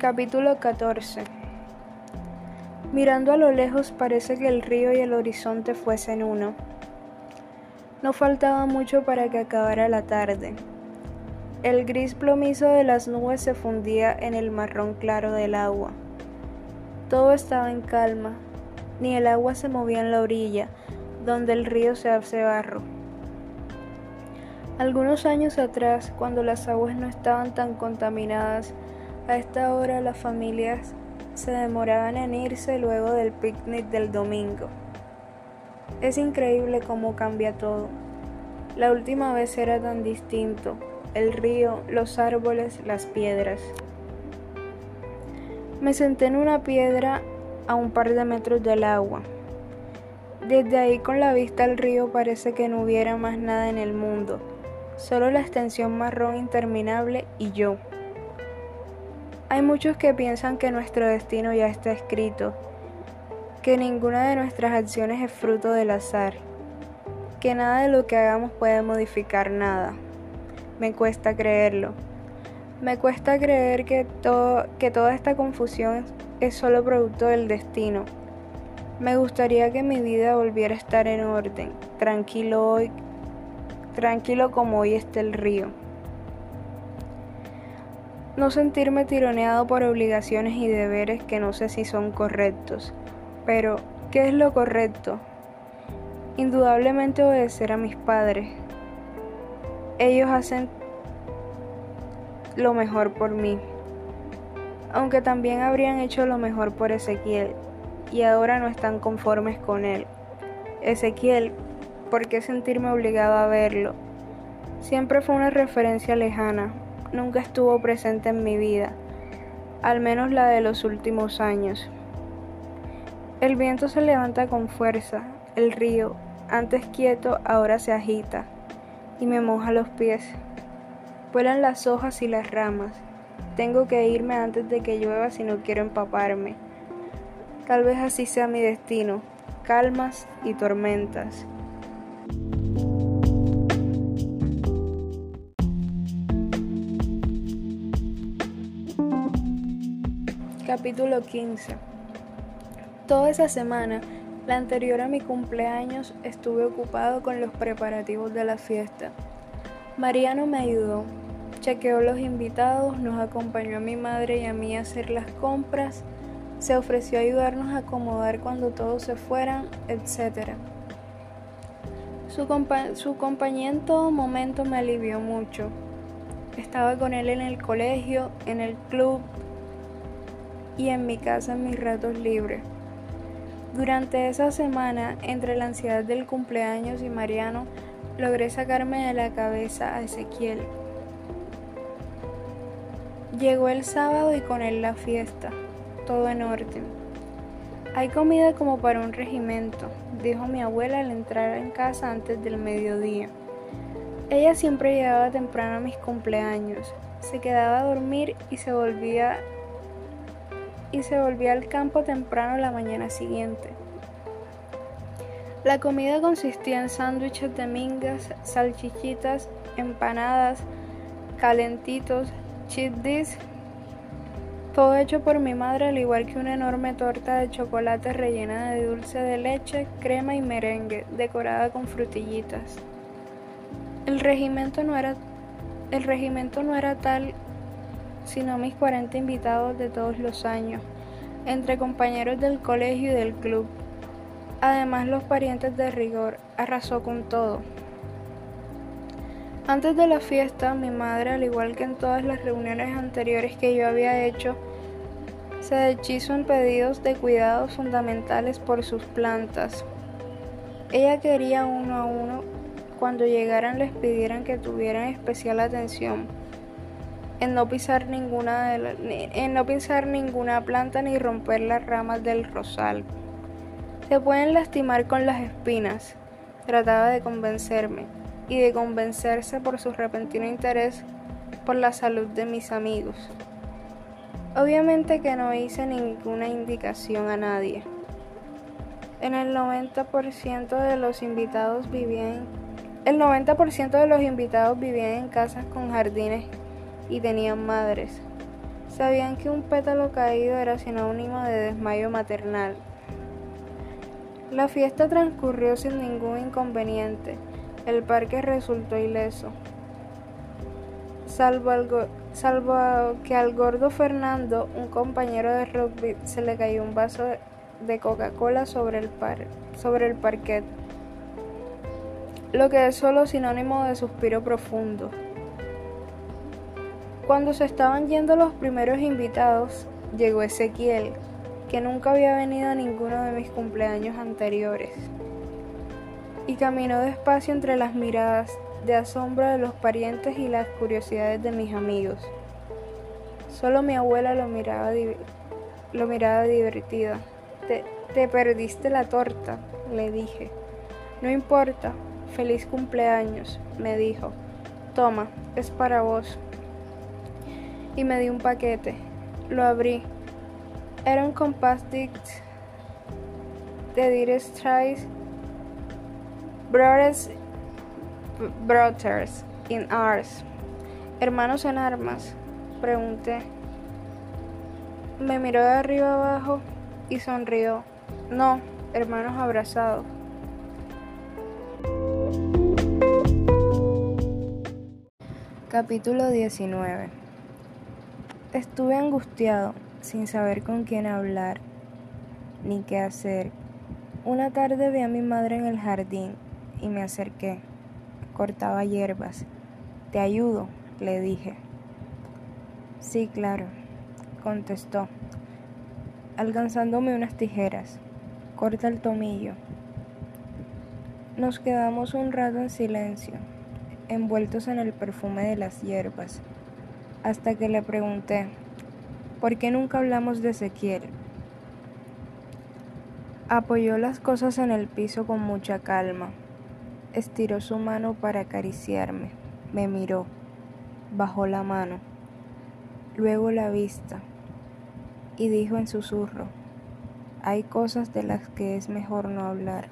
[0.00, 1.24] Capítulo 14
[2.94, 6.54] Mirando a lo lejos parece que el río y el horizonte fuesen uno.
[8.00, 10.54] No faltaba mucho para que acabara la tarde.
[11.62, 15.90] El gris plomizo de las nubes se fundía en el marrón claro del agua.
[17.10, 18.32] Todo estaba en calma,
[19.02, 20.68] ni el agua se movía en la orilla,
[21.26, 22.80] donde el río se hace barro.
[24.78, 28.72] Algunos años atrás, cuando las aguas no estaban tan contaminadas,
[29.30, 30.92] a esta hora las familias
[31.34, 34.66] se demoraban en irse luego del picnic del domingo.
[36.00, 37.88] Es increíble cómo cambia todo.
[38.76, 40.76] La última vez era tan distinto,
[41.14, 43.60] el río, los árboles, las piedras.
[45.80, 47.22] Me senté en una piedra
[47.68, 49.22] a un par de metros del agua.
[50.48, 53.92] Desde ahí con la vista al río parece que no hubiera más nada en el
[53.92, 54.40] mundo,
[54.96, 57.76] solo la extensión marrón interminable y yo.
[59.52, 62.54] Hay muchos que piensan que nuestro destino ya está escrito,
[63.62, 66.34] que ninguna de nuestras acciones es fruto del azar,
[67.40, 69.94] que nada de lo que hagamos puede modificar nada.
[70.78, 71.94] Me cuesta creerlo.
[72.80, 76.04] Me cuesta creer que, todo, que toda esta confusión
[76.38, 78.04] es solo producto del destino.
[79.00, 82.92] Me gustaría que mi vida volviera a estar en orden, tranquilo hoy,
[83.96, 85.79] tranquilo como hoy está el río
[88.40, 92.94] no sentirme tironeado por obligaciones y deberes que no sé si son correctos.
[93.44, 93.76] Pero,
[94.10, 95.18] ¿qué es lo correcto?
[96.38, 98.48] Indudablemente obedecer a mis padres.
[99.98, 100.70] Ellos hacen
[102.56, 103.58] lo mejor por mí.
[104.92, 107.54] Aunque también habrían hecho lo mejor por Ezequiel,
[108.10, 110.06] y ahora no están conformes con él.
[110.80, 111.52] Ezequiel,
[112.10, 113.94] ¿por qué sentirme obligado a verlo?
[114.80, 116.72] Siempre fue una referencia lejana,
[117.12, 118.92] nunca estuvo presente en mi vida,
[119.82, 121.88] al menos la de los últimos años.
[123.40, 125.22] El viento se levanta con fuerza,
[125.56, 126.14] el río,
[126.48, 128.44] antes quieto, ahora se agita
[129.20, 130.22] y me moja los pies.
[131.32, 132.92] Vuelan las hojas y las ramas.
[133.56, 136.56] Tengo que irme antes de que llueva si no quiero empaparme.
[137.66, 139.22] Tal vez así sea mi destino,
[139.62, 141.46] calmas y tormentas.
[150.70, 151.74] Capítulo 15
[153.08, 154.02] Toda esa semana,
[154.46, 159.10] la anterior a mi cumpleaños, estuve ocupado con los preparativos de la fiesta.
[159.96, 161.02] Mariano me ayudó,
[161.60, 166.04] chequeó los invitados, nos acompañó a mi madre y a mí a hacer las compras,
[166.60, 170.50] se ofreció a ayudarnos a acomodar cuando todos se fueran, etc.
[172.28, 172.46] Su,
[172.94, 175.68] su compañía en todo momento me alivió mucho.
[176.56, 179.20] Estaba con él en el colegio, en el club,
[180.76, 182.62] y en mi casa en mis ratos libres.
[183.74, 187.66] Durante esa semana, entre la ansiedad del cumpleaños y Mariano,
[188.18, 190.58] logré sacarme de la cabeza a Ezequiel.
[193.38, 195.50] Llegó el sábado y con él la fiesta,
[196.06, 196.84] todo en orden.
[197.94, 199.88] Hay comida como para un regimiento,
[200.22, 203.28] dijo mi abuela al entrar en casa antes del mediodía.
[204.30, 209.38] Ella siempre llegaba temprano a mis cumpleaños, se quedaba a dormir y se volvía
[210.92, 213.70] y se volvía al campo temprano la mañana siguiente.
[215.64, 220.60] La comida consistía en sándwiches de mingas, salchichitas, empanadas,
[221.38, 222.28] calentitos,
[222.68, 223.36] chidis,
[224.74, 228.86] todo hecho por mi madre al igual que una enorme torta de chocolate rellena de
[228.86, 232.76] dulce de leche, crema y merengue, decorada con frutillitas.
[234.06, 235.16] El regimiento no era,
[235.90, 237.34] el regimiento no era tal
[238.30, 240.80] sino mis 40 invitados de todos los años,
[241.46, 243.66] entre compañeros del colegio y del club.
[244.60, 247.60] Además los parientes de rigor, arrasó con todo.
[249.66, 253.74] Antes de la fiesta, mi madre, al igual que en todas las reuniones anteriores que
[253.74, 254.56] yo había hecho,
[255.60, 259.84] se deshizo en pedidos de cuidados fundamentales por sus plantas.
[260.92, 262.44] Ella quería uno a uno
[262.98, 266.39] cuando llegaran les pidieran que tuvieran especial atención
[267.40, 273.04] en no pisar ninguna en no pisar ninguna planta ni romper las ramas del rosal.
[274.08, 276.16] Se pueden lastimar con las espinas.
[276.66, 278.06] Trataba de convencerme
[278.48, 281.02] y de convencerse por su repentino interés
[281.64, 283.30] por la salud de mis amigos.
[284.54, 287.82] Obviamente que no hice ninguna indicación a nadie.
[289.20, 292.46] En el 90% de los invitados vivían
[293.06, 296.44] el 90% de los invitados vivían en casas con jardines
[297.10, 298.22] y tenían madres.
[298.88, 302.76] Sabían que un pétalo caído era sinónimo de desmayo maternal.
[304.50, 307.36] La fiesta transcurrió sin ningún inconveniente.
[307.86, 309.50] El parque resultó ileso.
[311.26, 317.24] Salvo, que al gordo Fernando, un compañero de rugby, se le cayó un vaso
[317.86, 319.10] de Coca-Cola sobre el,
[319.76, 320.64] sobre el parquet,
[322.52, 325.10] lo que es solo sinónimo de suspiro profundo.
[327.30, 329.86] Cuando se estaban yendo los primeros invitados,
[330.16, 331.12] llegó Ezequiel,
[331.68, 334.90] que nunca había venido a ninguno de mis cumpleaños anteriores,
[336.48, 338.50] y caminó despacio entre las miradas
[338.84, 342.18] de asombro de los parientes y las curiosidades de mis amigos.
[343.48, 344.90] Solo mi abuela lo miraba,
[345.92, 347.20] lo miraba divertida.
[347.68, 349.60] Te, te perdiste la torta,
[349.94, 350.50] le dije.
[351.22, 351.92] No importa,
[352.34, 354.32] feliz cumpleaños, me dijo.
[354.96, 356.36] Toma, es para vos
[357.96, 358.94] y me dio un paquete.
[359.48, 360.02] Lo abrí.
[361.04, 361.32] Era un
[361.90, 362.12] disc
[363.94, 365.06] de Dire Straits
[366.70, 367.30] Brothers,
[368.66, 370.44] Brothers in Arms.
[371.20, 372.34] Hermanos en armas,
[372.80, 373.40] pregunté.
[375.18, 376.60] Me miró de arriba abajo
[377.08, 377.82] y sonrió.
[378.30, 378.60] No,
[378.94, 380.06] hermanos abrazados.
[385.68, 387.19] Capítulo 19
[388.52, 391.60] Estuve angustiado, sin saber con quién hablar,
[392.64, 393.52] ni qué hacer.
[394.24, 396.34] Una tarde vi a mi madre en el jardín
[396.80, 397.60] y me acerqué.
[398.32, 399.46] Cortaba hierbas.
[400.10, 400.66] Te ayudo,
[400.98, 401.54] le dije.
[402.98, 403.66] Sí, claro,
[404.42, 405.06] contestó,
[406.36, 408.00] alcanzándome unas tijeras.
[408.56, 409.52] Corta el tomillo.
[411.36, 413.34] Nos quedamos un rato en silencio,
[414.08, 416.42] envueltos en el perfume de las hierbas
[417.22, 418.48] hasta que le pregunté,
[419.40, 421.02] ¿por qué nunca hablamos de Ezequiel?
[423.48, 426.30] Apoyó las cosas en el piso con mucha calma.
[427.12, 429.30] Estiró su mano para acariciarme.
[429.72, 430.26] Me miró.
[431.16, 431.98] Bajó la mano.
[433.16, 434.20] Luego la vista.
[435.36, 436.46] Y dijo en susurro,
[437.42, 439.88] hay cosas de las que es mejor no hablar.